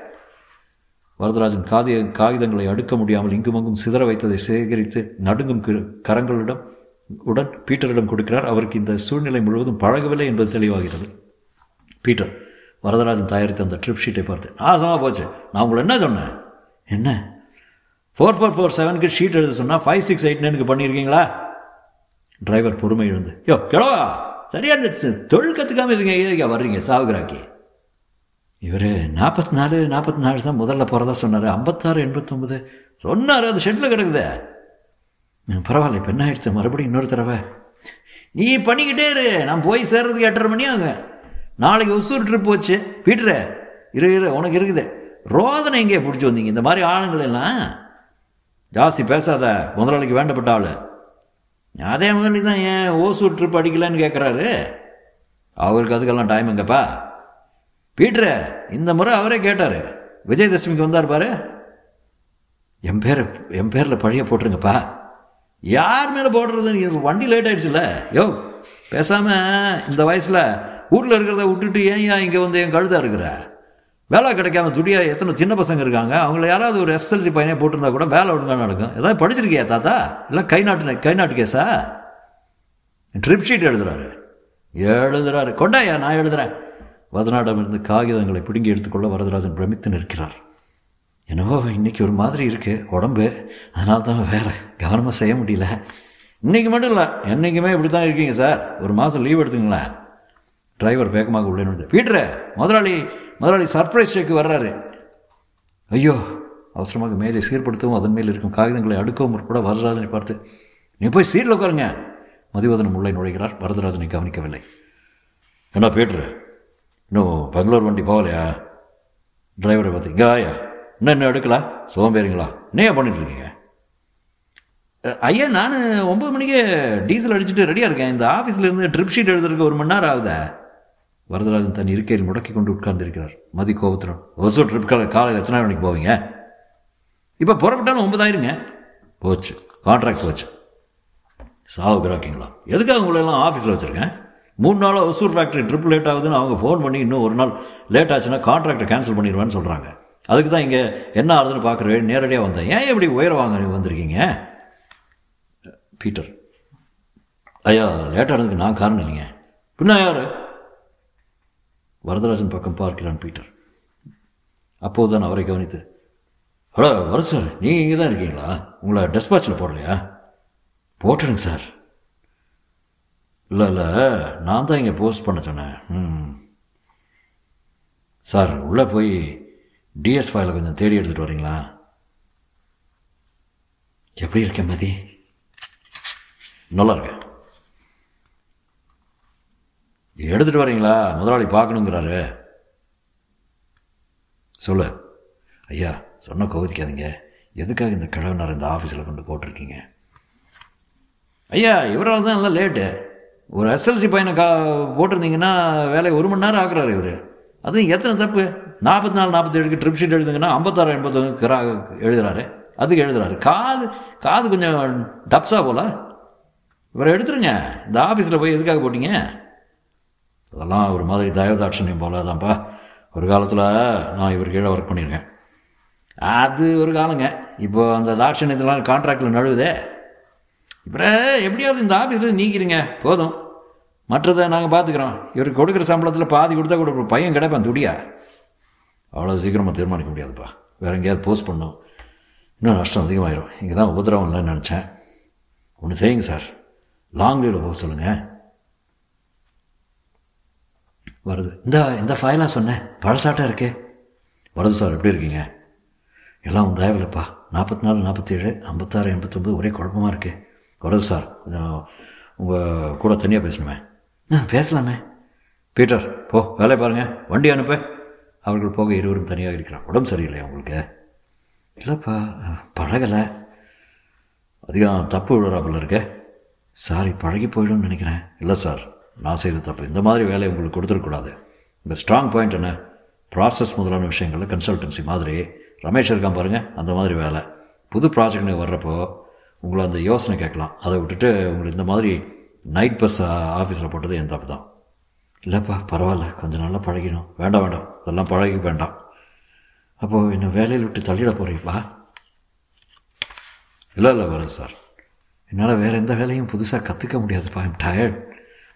வரதராஜன் 1.21 1.66
காதிய 1.71 1.97
காகிதங்களை 1.99 2.69
அடுக்க 2.69 2.97
முடியாமல் 2.97 3.31
இங்குமங்கும் 3.31 3.81
சிதற 3.85 4.04
வைத்ததை 4.07 4.35
சேகரித்து 4.35 5.14
நடுங்கும் 5.19 5.62
கரங்களிடம் 6.02 6.62
உடன் 7.25 7.50
பீட்டரிடம் 7.66 8.09
கொடுக்கிறார். 8.09 8.47
அவருக்கு 8.47 8.78
இந்த 8.78 8.97
சூழ்நிலை 8.97 9.40
முழுவதும் 9.40 9.76
பழகவில்லை 9.76 10.26
என்பது 10.26 10.59
தெளிவாகிறது. 10.59 11.07
பீட்டர் 12.00 12.41
வரதராஜன் 12.84 13.32
தயாரித்த 13.32 13.66
அந்த 13.66 13.76
ட்ரிப் 13.84 14.02
ஷீட்டை 14.04 14.24
பார்த்து 14.28 14.48
நாசமாக 14.62 14.98
போச்சு. 15.04 15.24
நான் 15.52 15.62
உங்களை 15.64 15.82
என்ன 15.84 15.94
சொன்னேன்? 16.04 16.32
என்ன? 16.96 17.08
ஃபோர் 18.18 18.38
ஃபோர் 18.38 18.54
ஃபோர் 18.56 18.76
செவனுக்கு 18.78 19.08
ஷீட் 19.18 19.38
எழுத 19.40 19.52
சொன்னால் 19.60 19.82
ஃபைவ் 19.84 20.02
சிக்ஸ் 20.08 20.26
எயிட் 20.28 20.42
நைனுக்கு 20.44 20.66
பண்ணியிருக்கீங்களா 20.70 21.22
டிரைவர் 22.40 22.80
பொறுமை 22.82 23.06
எழுந்து 23.12 23.32
யோ 23.50 23.56
கிழவா 23.72 24.00
சரியா 24.52 24.74
இருந்துச்சு. 24.74 25.08
தொழில் 25.32 25.56
கற்றுக்காம 25.58 25.94
இதுங்க 25.96 26.14
எதுக்கா 26.22 26.48
வர்றீங்க 26.54 26.80
சாவுகிராக்கி 26.88 27.40
இவர் 28.68 28.90
நாற்பத்தி 29.20 29.54
நாலு 29.58 29.76
நாற்பத்தி 29.92 30.20
நாலு 30.24 30.42
தான் 30.48 30.60
முதல்ல 30.62 30.84
போகிறதா 30.90 31.14
சொன்னார். 31.20 31.46
ஐம்பத்தாறு 31.54 32.04
எண்பத்தொம்பது 32.06 32.56
சொன்னார் 33.04 33.46
அது 33.50 33.64
ஷெட்டில் 33.64 33.92
கிடக்குதே. 33.92 34.26
பரவாயில்ல 35.68 36.00
இப்போ 36.00 36.12
என்ன 36.14 36.24
ஆயிடுச்சு? 36.26 36.50
மறுபடியும் 36.58 36.90
இன்னொரு 36.90 37.08
தடவை. 37.12 37.38
நீ 38.38 38.46
பண்ணிக்கிட்டே 38.68 39.06
இரு. 39.14 39.26
நான் 39.48 39.64
போய் 39.68 39.90
சேர்றதுக்கு 39.92 40.28
எட்டரை 40.28 40.50
மணி 40.52 40.66
ஆகும். 40.72 41.00
நாளைக்கு 41.62 41.92
ஒசூர் 41.99 42.26
ட்ரிப் 42.28 42.49
போச்சு. 42.49 42.76
பீட்ரு 43.07 43.37
இரு 43.97 44.09
இரு 44.16 44.28
உனக்கு 44.38 44.59
இருக்குது. 44.61 44.85
ரோதனை 45.37 45.78
எங்கே 45.85 45.99
பிடிச்சி 46.04 46.26
வந்தீங்க? 46.28 46.52
இந்த 46.54 46.62
மாதிரி 46.66 46.83
ஆளுங்கள் 46.92 47.26
எல்லாம் 47.28 47.59
ஜாஸ்தி 48.76 49.02
பேசாத 49.11 49.47
முதலாளிக்கு 49.78 50.19
வேண்டப்பட்ட 50.19 50.50
ஆள். 50.57 50.71
அதே 51.92 52.09
முதலாளி 52.16 52.40
தான் 52.47 52.62
ஏன் 52.73 52.88
ஓசூர் 53.02 53.37
ட்ரிப் 53.38 53.59
அடிக்கலன்னு 53.59 54.02
கேட்குறாரு 54.02 54.47
அவருக்கு 55.66 55.97
அதுக்கெல்லாம் 55.97 56.31
டைம் 56.33 56.50
எங்கப்பா? 56.52 56.83
பீட்ரு 57.99 58.33
இந்த 58.78 58.90
முறை 58.99 59.12
அவரே 59.21 59.38
கேட்டார். 59.47 59.78
விஜயதசமிக்கு 60.31 60.87
வந்தார் 60.87 61.12
பாரு. 61.12 61.28
என் 62.90 63.02
பேர் 63.04 63.23
என் 63.61 63.73
பேரில் 63.75 64.02
பழைய 64.04 64.23
போட்டுருங்கப்பா. 64.28 64.76
யார் 65.62 66.14
மேலே 66.14 66.31
போடுறது 66.37 67.00
வண்டி 67.09 67.26
லேட் 67.33 67.49
ஆயிடுச்சுல்ல 67.49 67.83
யோ 68.19 68.25
பேசாமல் 68.92 69.83
இந்த 69.90 70.02
வயசில் 70.09 70.40
ஊரில் 70.92 71.16
இருக்கிறத 71.16 71.44
விட்டுட்டு 71.49 71.84
ஏன் 71.84 72.04
ஏன் 72.11 72.25
இங்கே 72.25 72.38
வந்து 72.38 72.61
என் 72.61 72.75
கழுதாக 72.75 72.99
இருக்கிற? 72.99 73.50
வேலை 74.06 74.32
கிடைக்காம 74.32 74.70
துடியா 74.78 75.06
எத்தனை 75.06 75.34
சின்ன 75.34 75.54
பசங்க 75.54 75.80
இருக்காங்க? 75.80 76.16
அவங்கள 76.16 76.46
யாராவது 76.46 76.80
ஒரு 76.80 76.92
எஸ்எல்சி 76.94 77.30
பையனே 77.37 77.54
போட்டிருந்தா 77.61 77.90
கூட 77.90 78.04
வேலை 78.04 78.30
ஒன்று 78.30 78.56
நடக்கும். 78.56 78.96
ஏதாவது 78.96 79.20
படிச்சிருக்கியா 79.22 79.64
தாத்தா? 79.64 80.25
இல்லை 80.28 80.46
கை 80.46 80.62
நாட்டு 80.62 80.99
கை 80.99 81.14
நாட்டு 81.14 81.34
கேஸா? 81.34 81.64
ட்ரிப் 83.26 83.46
ஷீட் 83.49 83.68
எழுதுறாரு. 83.70 84.08
எழுதுறாரு. 84.75 85.50
கொண்டாயா? 85.62 85.99
நான் 85.99 86.14
எழுதுறேன். 86.14 86.52
வதனாடமிருந்து 87.12 87.80
காகிதங்களை 87.88 88.44
பிடுங்கி 88.44 88.68
எடுத்துக்கொள்ள 88.68 89.08
வரதராஜன் 89.08 89.54
பிரமித்து 89.54 89.90
நிற்கிறார். 89.90 90.37
என்னவோ 91.26 91.62
இன்னைக்கு 91.72 92.04
ஒரு 92.04 92.12
மாதிரி 92.12 92.44
இருக்கு 92.44 92.84
உடம்பு. 92.90 93.26
அதனால 93.72 94.00
தான் 94.00 94.28
வேலை 94.30 94.52
கவனமாக 94.78 95.11
செய்ய 95.11 95.34
முடியல. 95.34 95.66
இன்னைக்கு 96.38 96.70
மட்டும் 96.70 96.90
இல்லை 96.90 97.06
என்றைக்குமே 97.25 97.70
இப்படி 97.70 97.88
தான் 97.88 98.02
இருக்கீங்க 98.02 98.32
சார். 98.32 98.80
ஒரு 98.80 98.92
மாதம் 98.92 99.25
லீவ் 99.25 99.40
எடுத்துங்களேன் 99.40 99.90
டிரைவர் 100.82 101.14
வேகமாக 101.16 101.50
உள்ளே 101.52 101.64
நுழைந்து 101.66 101.90
பீட்ரு 101.94 102.22
முதலாளி 102.60 102.94
முதலாளி 103.40 103.66
சர்ப்ரைஸ் 103.74 104.14
செக் 104.16 104.32
வர்றாரு. 104.40 104.70
ஐயோ 105.96 106.14
அவசரமாக 106.78 107.16
மேஜை 107.22 107.40
சீர்படுத்தவும் 107.48 107.96
அதன் 107.98 108.14
மேல் 108.16 108.30
இருக்கும் 108.32 108.54
காகிதங்களை 108.58 108.96
அடுக்கவும் 109.00 109.32
முற்பட 109.34 109.58
வரதராஜனை 109.66 110.08
பார்த்து 110.14 110.34
நீ 111.00 111.08
போய் 111.14 111.30
சீட்டில் 111.32 111.54
உட்காருங்க. 111.56 111.86
மதிவதனம் 112.54 112.96
உள்ளே 112.98 113.10
நுழைகிறார் 113.16 113.54
வரதராஜனை 113.62 114.06
கவனிக்கவில்லை. 114.14 114.60
என்ன 115.74 115.88
பீட்ரு 115.96 116.24
இன்னும் 117.10 117.34
பெங்களூர் 117.54 117.86
வண்டி 117.86 118.02
போகலையா? 118.10 118.44
டிரைவரை 119.62 119.90
பார்த்து 119.92 120.12
இங்கே 120.14 120.26
ஆயா 120.34 120.52
இன்னும் 120.98 121.14
இன்னும் 121.14 121.30
எடுக்கலா? 121.32 121.60
சோம்பேறிங்களா? 121.94 122.48
நீ 122.78 122.84
பண்ணிட்டு 122.98 123.20
இருக்கீங்க? 123.20 123.48
ஐயா 125.28 125.46
நான் 125.58 125.76
ஒம்பது 126.10 126.32
மணிக்கு 126.34 126.58
டீசல் 127.08 127.34
அடிச்சுட்டு 127.36 127.68
ரெடியாக 127.70 127.88
இருக்கேன். 127.90 128.12
இந்த 128.14 128.24
ஆஃபீஸில் 128.38 128.66
இருந்து 128.68 128.92
ட்ரிப் 128.96 129.14
ஷீட் 129.14 129.32
எழுதுறதுக்கு 129.34 129.68
ஒரு 129.68 129.78
மணி 129.78 129.92
நேரம் 129.94 130.12
ஆகுதா? 130.12 130.36
வரதராஜன் 131.32 131.76
தன் 131.76 131.86
இருக்கையில் 131.86 132.26
முடக்கி 132.28 132.52
கொண்டு 132.52 132.72
உட்கார்ந்திருக்கிறார். 132.72 133.34
மதி 133.52 133.72
கோபத்திரம். 133.72 134.20
ஒசூர் 134.38 134.68
ட்ரிப் 134.70 135.08
காலையில் 135.08 135.42
எத்தனை 135.42 135.60
மணிக்கு 135.60 135.84
போவீங்க? 135.86 136.30
இப்போ 137.36 137.54
புறப்பட்டாலும் 137.54 138.04
ஒன்பதாயிருங்க 138.06 138.66
போச்சு. 139.18 139.54
கான்ட்ராக்ட் 139.84 140.24
போச்சு. 140.24 140.46
சாவு 141.64 142.08
கிராக்கிங்களா? 142.08 142.48
எதுக்காக 142.64 143.00
உங்களெல்லாம் 143.00 143.42
ஆஃபீஸில் 143.46 143.74
வச்சுருக்கேன்? 143.74 144.12
மூணு 144.54 144.78
நாளாக 144.78 145.06
ஒசூர் 145.06 145.34
ஃபேக்ட்ரி 145.34 145.62
ட்ரிப் 145.68 145.86
லேட் 145.86 146.06
ஆகுதுன்னு 146.06 146.40
அவங்க 146.40 146.68
ஃபோன் 146.68 146.82
பண்ணி 146.82 146.98
இன்னும் 146.98 147.20
ஒரு 147.20 147.34
நாள் 147.34 147.52
லேட் 147.88 148.10
ஆச்சுன்னா 148.10 148.40
கான்ட்ராக்டை 148.48 148.86
கேன்சல் 148.92 149.16
பண்ணிடுவேன்னு 149.18 149.56
சொல்கிறாங்க 149.58 149.96
அதுக்கு 150.26 150.50
தான் 150.50 150.60
இங்கே 150.60 150.92
என்ன 151.12 151.42
ஆகுதுன்னு 151.42 151.66
பார்க்குறேன். 151.68 152.00
நேரடியாக 152.00 152.46
வந்தேன். 152.48 152.70
ஏன் 152.70 152.88
இப்படி 152.88 153.06
உயர 153.06 153.34
வாங்க 153.34 153.78
வந்திருக்கீங்க? 153.78 154.38
பீட்டர். 155.98 156.30
ஐயா 157.62 157.86
லேட் 158.06 158.30
ஆனதுக்கு 158.30 158.56
நான் 158.56 158.74
காரணம் 158.74 159.08
இல்லைங்க. 159.08 159.26
பின்ன 159.78 159.98
யார்? 159.98 160.41
வரதராஜன் 162.09 162.54
பக்கம் 162.54 162.80
பார்க்கிறான் 162.80 163.21
பீட்டர். 163.25 163.49
அப்போதுதான் 164.87 165.26
அவரை 165.26 165.42
கவனித்து 165.49 165.80
ஹலோ 166.76 166.88
வரது 167.11 167.28
சார் 167.30 167.49
நீங்கள் 167.62 167.82
இங்கே 167.82 167.97
தான் 167.99 168.11
இருக்கீங்களா? 168.11 168.49
உங்களை 168.82 169.00
டெஸ்பாச்சில் 169.14 169.59
போடலையா? 169.61 169.94
போட்டுருங்க 171.02 171.42
சார். 171.47 171.64
இல்லை 173.50 173.66
இல்லை 173.73 173.87
நான் 174.47 174.68
தான் 174.68 174.80
இங்கே 174.80 174.94
போஸ்ட் 175.00 175.25
பண்ண 175.26 175.40
சொன்னேன். 175.49 175.76
ம் 175.99 176.30
சார் 178.32 178.52
உள்ளே 178.68 178.85
போய் 178.94 179.12
டிஎஸ் 179.97 180.32
ஃபைலை 180.32 180.52
கொஞ்சம் 180.56 180.78
தேடி 180.80 180.99
எடுத்துகிட்டு 180.99 181.26
வரீங்களா? 181.26 181.56
எப்படி 184.16 184.44
இருக்கேன் 184.44 184.71
மதி? 184.73 184.90
நல்லா 186.78 186.94
இருக்கேன். 186.97 187.21
எடுத்துகிட்டு 190.30 190.62
வரீங்களா? 190.62 191.16
முதலாளி 191.16 191.44
பார்க்கணுங்கிறாரு. 191.44 192.36
சொல்லு. 194.56 195.16
ஐயா 195.68 196.00
சொன்ன 196.18 196.44
கோவிக்காதீங்க 196.44 197.12
எதுக்காக 197.54 197.90
இந்த 197.90 198.04
கிழவனார் 198.04 198.52
இந்த 198.52 198.66
ஆஃபீஸில் 198.66 199.04
கொண்டு 199.04 199.22
போட்டிருக்கீங்க? 199.22 199.72
ஐயா 201.48 201.82
இவரால் 201.82 202.24
தான் 202.24 202.34
எல்லாம் 202.34 202.56
லேட்டு. 202.56 203.02
ஒரு 203.48 203.74
எஸ்எல்சி 203.74 204.10
பையனை 204.10 204.32
கா 204.32 204.62
போட்டிருந்தீங்கன்னா 204.66 205.86
வேலையை 205.86 206.12
ஒரு 206.12 206.28
மணி 206.28 206.44
நேரம் 206.44 206.64
ஆக்குறாரு 206.64 207.00
இவர். 207.00 207.22
அதுவும் 207.62 207.88
எத்தனை 207.88 208.16
தப்பு? 208.16 208.40
நாற்பத்தி 208.80 209.10
நாலு 209.10 209.30
நாற்பத்தேழுக்கு 209.30 209.78
ட்ரிப் 209.78 210.00
ஷீட் 210.00 210.16
எழுதுங்கன்னா 210.16 210.48
ஐம்பத்தாறு 210.48 210.92
எண்பத்தொன்று 210.92 211.48
கிரா 211.48 211.58
எழுதுறாரு. 212.00 212.52
அதுக்கு 212.76 213.04
எழுதுறாரு. 213.04 213.38
காது 213.38 213.88
காது 214.20 214.48
கொஞ்சம் 214.48 215.12
டப்ஸா 215.30 215.64
போல. 215.64 215.96
இவரை 216.92 217.12
எடுத்துருங்க. 217.12 217.86
இந்த 217.86 218.00
ஆஃபீஸில் 218.00 218.38
போய் 218.38 218.52
எதுக்காக 218.52 218.80
போட்டீங்க? 218.80 219.40
அதெல்லாம் 220.52 220.94
ஒரு 220.94 221.04
மாதிரி 221.11 221.28
தயவதாட்சணியம் 221.40 222.02
போல 222.04 222.23
தான்ப்பா 222.30 222.54
ஒரு 223.16 223.26
காலத்தில் 223.30 223.64
நான் 224.18 224.35
இவர் 224.35 224.52
கீழே 224.54 224.71
ஒர்க் 224.73 224.90
பண்ணியிருக்கேன். 224.90 225.26
அது 226.42 226.66
ஒரு 226.82 226.90
காலங்க. 226.99 227.26
இப்போ 227.66 227.82
அந்த 227.99 228.14
தாட்சணியத்தெல்லாம் 228.23 228.82
கான்ட்ராக்டில் 228.90 229.37
நழுவுதே. 229.37 229.71
இப்போ 230.87 231.11
எப்படியாவது 231.47 231.85
இந்த 231.85 231.94
ஆஃபீஸில் 232.00 232.38
நீக்கிறீங்க 232.40 232.78
போதும். 233.04 233.35
மற்றதை 234.12 234.47
நாங்கள் 234.54 234.73
பார்த்துக்குறோம் 234.75 235.16
இவருக்கு 235.37 235.61
கொடுக்குற 235.61 235.85
சம்பளத்தில் 235.90 236.32
பாதி 236.35 236.52
கொடுத்தா 236.54 236.76
கூட 236.80 237.04
பையன் 237.12 237.37
கிடைப்பான் 237.37 237.68
துடியா. 237.68 237.92
அவ்வளோ 239.12 239.37
சீக்கிரமாக 239.44 239.75
தீர்மானிக்க 239.78 240.11
முடியாதுப்பா. 240.12 240.49
வேறு 240.82 240.97
எங்கேயாவது 240.99 241.25
போஸ்ட் 241.28 241.49
பண்ணோம் 241.49 241.75
இன்னும் 242.59 242.78
நஷ்டம் 242.80 243.04
அதிகமாயிரும். 243.06 243.50
இங்கே 243.62 243.75
தான் 243.78 243.92
உபதிரவம் 243.92 244.26
இல்லைன்னு 244.28 244.52
நினச்சேன். 244.52 244.85
ஒன்று 245.82 246.00
செய்யுங்க 246.02 246.26
சார். 246.30 246.47
லாங் 247.21 247.42
லீவில் 247.42 247.64
போக 247.64 247.76
சொல்லுங்கள் 247.82 248.21
வருது. 251.26 251.58
இந்த 251.64 251.96
இந்த 251.96 252.18
ஃபைலாக 252.20 252.44
சொன்னேன். 252.44 252.80
பழசாட்டம் 253.00 253.48
இருக்கே. 253.48 253.76
வருது 254.56 254.68
சார் 254.68 254.90
எப்படி 254.90 255.16
இருக்கீங்க? 255.16 255.54
எல்லாம் 256.42 256.66
உன் 256.66 256.84
தயவில்லைப்பா 256.84 257.22
நாற்பத்தி 257.52 257.82
நாலு 257.82 257.98
நாற்பத்தேழு 257.98 258.60
ஐம்பத்தாறு 258.60 259.12
எண்பத்தொம்பது 259.12 259.56
ஒரே 259.56 259.70
குழப்பமாக 259.70 260.16
இருக்கு. 260.16 260.48
வருது 260.82 260.96
சார் 260.96 261.42
கொஞ்சம் 261.42 261.88
உங்கள் 262.36 262.96
கூட 262.96 263.14
தனியாக 263.14 263.48
பேசணுமே. 263.48 263.84
ஆ 264.34 264.36
பேசலாமே. 264.36 265.04
பீட்டர் 265.72 266.26
போ 266.26 266.54
வேலையை 266.58 266.88
பாருங்கள் 266.88 267.24
வண்டி 267.28 267.50
அனுப்ப. 267.50 267.82
அவர்கள் 268.40 268.68
போக 268.68 268.94
இருவரும் 268.94 269.24
தனியாக 269.24 269.54
இருக்கிறான் 269.54 269.84
உடம்பு 269.84 270.10
சரியில்லையா 270.10 270.42
உங்களுக்கு? 270.42 271.10
இல்லைப்பா 271.76 272.32
பழகலை. 272.80 273.32
அதிகம் 274.60 275.06
தப்பு 275.06 275.42
விழுறாப்புல 275.42 275.76
இருக்கே. 275.76 276.12
சாரி 276.70 277.10
பழகி 277.10 277.46
போயிடும்னு 277.46 277.86
நினைக்கிறேன். 277.86 278.20
இல்லை 278.38 278.54
சார். 278.54 278.91
நான் 279.24 279.42
செய்த 279.42 279.58
தப்பு. 279.58 279.86
இந்த 279.90 280.02
மாதிரி 280.06 280.24
வேலையை 280.24 280.50
உங்களுக்கு 280.52 280.78
கொடுத்துருக்கூடாது 280.78 281.30
இந்த 281.86 281.94
ஸ்ட்ராங் 282.00 282.30
பாயிண்ட் 282.30 282.56
என்ன? 282.58 282.70
ப்ராசஸ் 283.34 283.76
முதலான 283.76 284.04
விஷயங்களில் 284.04 284.50
கன்சல்டன்சி 284.52 285.02
மாதிரி. 285.10 285.36
ரமேஷ் 285.82 286.10
இருக்கான் 286.12 286.38
பாருங்கள் 286.38 286.66
அந்த 286.80 286.92
மாதிரி 286.98 287.14
வேலை. 287.14 287.40
புது 287.92 288.08
ப்ராஜெக்ட்னு 288.08 288.60
வர்றப்போ 288.62 288.94
உங்களை 289.60 289.84
அந்த 289.84 290.00
யோசனை 290.00 290.38
கேட்கலாம். 290.38 290.74
அதை 290.80 290.98
விட்டுட்டு 290.98 291.30
உங்களுக்கு 291.50 291.78
இந்த 291.80 291.92
மாதிரி 291.92 292.12
நைட் 292.62 292.98
பஸ் 292.98 293.22
ஆஃபீஸில் 293.22 293.90
போட்டது 293.90 294.14
என் 294.16 294.32
தப்பு 294.32 294.46
தான். 294.46 294.64
இல்லைப்பா 295.46 295.76
பரவாயில்ல. 295.92 296.26
கொஞ்சம் 296.40 296.60
நல்லா 296.60 296.78
பழகிடும். 296.78 297.26
வேண்டாம் 297.36 297.60
வேண்டாம். 297.60 297.88
இதெல்லாம் 298.02 298.30
பழகி 298.32 298.56
வேண்டாம். 298.56 298.94
அப்போது 299.96 300.32
என்னை 300.32 300.48
வேலையில் 300.48 300.86
விட்டு 300.88 301.00
தள்ளிட 301.00 301.32
போகிறீப்பா 301.32 301.74
இல்லை 303.94 304.10
இல்லை 304.16 304.26
வரேன் 304.34 304.54
சார். 304.58 304.74
என்னால் 305.50 305.76
வேறு 305.76 305.96
எந்த 305.96 306.14
வேலையும் 306.14 306.48
புதுசாக 306.48 306.84
கற்றுக்க 306.88 307.16
முடியாதுப்பா. 307.22 307.60
ஐம் 307.66 307.80
டயர்ட் 307.82 308.20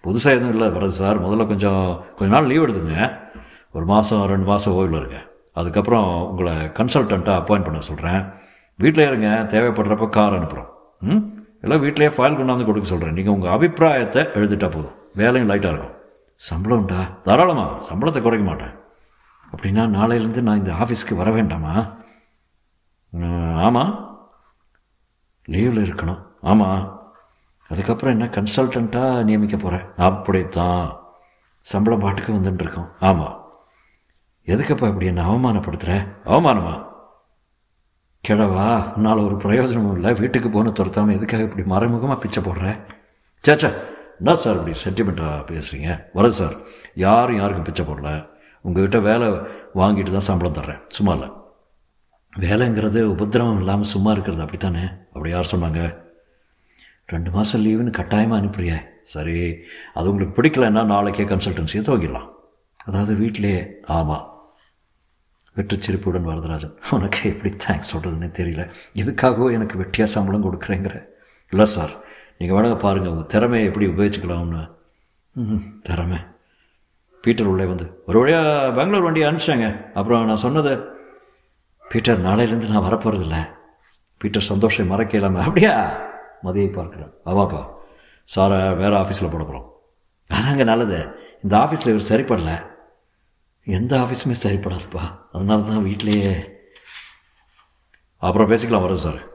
புதுசாக 0.06 0.36
எதுவும் 0.38 0.54
இல்லை. 0.54 0.68
வரது 0.68 0.96
சார். 1.00 1.22
முதல்ல 1.24 1.46
கொஞ்சம் 1.46 2.04
கொஞ்ச 2.18 2.34
நாள் 2.34 2.46
லீவ் 2.46 2.62
எடுத்துங்க. 2.62 3.18
ஒரு 3.72 3.84
மாதம் 3.84 4.26
ரெண்டு 4.26 4.46
மாதம் 4.46 4.74
ஓய்வில் 4.74 4.96
இருங்க. 4.96 5.18
அதுக்கப்புறம் 5.52 6.28
உங்களை 6.30 6.52
கன்சல்டண்ட்டாக 6.52 7.38
அப்பாயிண்ட் 7.40 7.66
பண்ண 7.68 7.80
சொல்கிறேன் 7.80 8.24
வீட்டிலே 8.76 9.06
இருங்க. 9.06 9.28
தேவைப்படுறப்ப 9.56 10.08
கார் 10.08 10.32
அனுப்புகிறோம் 10.32 10.70
ம்? 11.00 11.22
எல்லாம் 11.62 11.80
வீட்டிலேயே 11.80 12.16
ஃபைல் 12.16 12.38
கொண்டாந்து 12.38 12.64
கொடுக்க 12.64 12.88
சொல்கிறேன் 12.88 13.14
நீங்கள் 13.14 13.34
உங்கள் 13.34 13.50
அபிப்பிராயத்தை 13.50 14.22
எழுதிட்டா 14.22 14.68
போதும். 14.70 14.94
வேலையும் 15.14 15.50
லைட்டாக 15.50 15.72
இருக்கும். 15.72 15.94
சம்பளம் 16.34 16.78
உண்டா? 16.78 17.00
தாராளமாக 17.24 17.84
சம்பளத்தை 17.88 18.22
குறைக்க 18.22 18.48
மாட்டேன். 18.48 18.74
அப்படின்னா 19.52 19.84
நாளையிலேருந்து 19.96 20.40
நான் 20.40 20.58
இந்த 20.58 20.72
ஆஃபீஸ்க்கு 20.72 21.16
வர 21.16 21.30
வேண்டாமா? 21.30 21.74
ஆமாம் 23.66 23.92
லீவில் 25.48 25.84
இருக்கணும். 25.86 26.22
ஆமாம் 26.42 27.05
அதுக்கப்புறம் 27.68 28.18
என்ன 28.18 28.26
கன்சல்டண்ட்டாக 28.36 29.22
நியமிக்க 29.22 29.56
போகிறேன் 29.56 29.86
அப்படித்தான். 29.96 30.96
சம்பளம் 31.58 32.00
பாட்டுக்கு 32.00 32.32
வந்துட்டுருக்கோம் 32.32 32.88
ஆமாம் 33.00 33.44
எதுக்கப்பா 34.46 34.86
இப்படி 34.88 35.06
என்ன 35.06 35.22
அவமானப்படுத்துகிற 35.30 36.06
அவமானமா? 36.24 36.84
கிழவா 38.28 38.96
உன்னால் 38.96 39.18
ஒரு 39.18 39.36
பிரயோஜனமும் 39.36 39.94
இல்லை. 39.94 40.12
வீட்டுக்கு 40.12 40.50
போன 40.50 40.68
துரத்தாமல் 40.68 41.12
எதுக்காக 41.12 41.42
இப்படி 41.42 41.62
மறைமுகமாக 41.62 42.20
பிச்சை 42.20 42.44
போடுற? 42.44 42.78
சேச்சா 43.48 43.74
என்ன 44.18 44.34
சார் 44.34 44.56
இப்படி 44.56 44.76
சென்டிமெண்ட்டாக 44.84 45.44
பேசுகிறீங்க 45.50 46.02
வர 46.12 46.30
சார். 46.30 46.56
யாரும் 46.94 47.36
யாருக்கும் 47.36 47.64
பிச்சை 47.64 47.84
போடல. 47.84 48.26
உங்ககிட்ட 48.60 48.98
வேலை 48.98 49.28
வாங்கிட்டு 49.74 50.10
தான் 50.10 50.28
சம்பளம் 50.28 50.54
தர்றேன். 50.54 50.80
சும்மா 50.88 51.12
இல்லை. 51.12 51.28
வேலைங்கிறது 52.38 53.02
உபத்திரவம் 53.02 53.58
இல்லாமல் 53.58 53.92
சும்மா 53.94 54.10
இருக்கிறது 54.10 54.42
அப்படித்தானே? 54.42 54.84
அப்படி 55.12 55.30
யார் 55.30 55.52
சொன்னாங்க? 55.56 56.04
ரெண்டு 57.12 57.30
மாதம் 57.34 57.62
லீவுன்னு 57.64 57.98
கட்டாயமாக 57.98 58.40
அனுப்புறியே. 58.40 58.78
சரி 59.14 59.36
அது 59.96 60.10
உங்களுக்கு 60.10 60.36
பிடிக்கலன்னா 60.38 60.82
நாளைக்கே 60.94 61.26
கன்சல்டன்சியை 61.32 61.82
துவங்கிடலாம் 61.88 62.30
அதாவது 62.86 63.12
வீட்டிலேயே 63.20 63.60
ஆமாம் 63.96 64.24
வெற்றி 65.56 65.76
சிரிப்புடன் 65.84 66.26
வரதராஜன் 66.28 66.74
உனக்கு 66.96 67.20
எப்படி 67.32 67.50
தேங்க்ஸ் 67.64 67.90
சொல்கிறதுன்னு 67.92 68.28
தெரியல. 68.38 68.62
எதுக்காகவோ 69.02 69.46
எனக்கு 69.56 69.76
வெட்டியாக 69.82 70.14
சம்பளம் 70.14 70.46
கொடுக்குறேங்கிற. 70.46 70.96
இல்லை 71.52 71.66
சார் 71.74 71.92
நீங்கள் 72.38 72.56
வேணாங்க 72.56 72.78
பாருங்கள் 72.84 73.12
உங்கள் 73.12 73.30
திறமையை 73.34 73.66
எப்படி 73.68 73.86
உபயோகிச்சுக்கலாம்னு. 73.92 74.62
ம் 75.36 75.62
திறமை. 75.86 76.18
பீட்டர் 77.24 77.50
உள்ளே 77.52 77.66
வந்து 77.70 77.86
ஒரு 78.08 78.16
வழியாக 78.22 78.72
பெங்களூர் 78.78 79.06
வண்டியை 79.06 79.26
அனுப்பிச்சிட்டாங்க. 79.28 79.70
அப்புறம் 79.98 80.28
நான் 80.30 80.44
சொன்னது 80.46 80.72
பீட்டர் 81.84 82.26
நாளையிலேருந்து 82.28 82.72
நான் 82.74 82.86
வரப்போகிறதில்ல 82.88 83.38
பீட்டர் 84.20 84.48
சந்தோஷம் 84.52 84.92
மறக்க 84.92 85.18
இல்லாமல் 85.20 85.46
அப்படியா? 85.46 85.74
மதியை 86.46 86.68
பார்க்குறேன். 86.68 87.12
ஆமாப்பா 87.24 87.74
சாரை 88.36 88.76
வேறு 88.76 88.96
ஆஃபீஸில் 88.96 89.32
போட 89.32 89.44
போகிறோம் 89.44 89.74
அதாங்க 90.30 90.64
நல்லது. 90.64 91.08
இந்த 91.42 91.56
ஆஃபீஸில் 91.56 91.98
இவர் 91.98 92.20
சரிப்படல. 92.20 92.66
எந்த 93.64 93.96
ஆஃபீஸுமே 93.96 94.34
சரிப்படாதுப்பா. 94.42 95.18
அதனால 95.32 95.62
தான் 95.62 95.84
வீட்டிலையே 95.84 96.54
அப்புறம் 98.18 98.50
பேசிக்கலாம் 98.50 98.90
வரேன் 98.90 98.94
சார். 98.94 99.26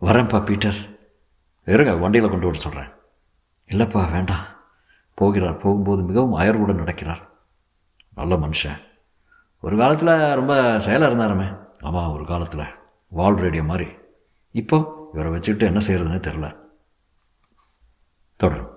வரேன்ப்பா 0.00 0.44
பீட்டர். 0.44 0.98
இருங்க 1.64 1.96
வண்டியில் 1.96 2.30
கொண்டு 2.30 2.46
வர 2.46 2.58
சொல்கிறேன் 2.58 2.88
இல்லைப்பா 3.68 4.10
வேண்டாம். 4.10 4.44
போகிறார். 5.14 5.56
போகும்போது 5.56 6.02
மிகவும் 6.02 6.40
அயர்வுடன் 6.40 6.80
நடக்கிறார். 6.82 7.28
நல்ல 8.14 8.36
மனுஷன். 8.36 8.82
ஒரு 9.60 9.76
காலத்தில் 9.76 10.34
ரொம்ப 10.34 10.80
செயலாக 10.80 11.14
இருந்தாருமே. 11.14 11.58
ஆமாம் 11.80 12.12
ஒரு 12.12 12.26
காலத்தில். 12.26 12.64
வால் 13.08 13.34
ரேடியோ 13.34 13.62
மாதிரி. 13.62 13.90
இப்போ? 14.50 15.00
இவரை 15.12 15.30
வச்சுக்கிட்டு 15.30 15.66
என்ன 15.66 15.80
செய்கிறதுனே 15.86 16.20
தெரில 16.26 16.46
தொடரும். 18.36 18.71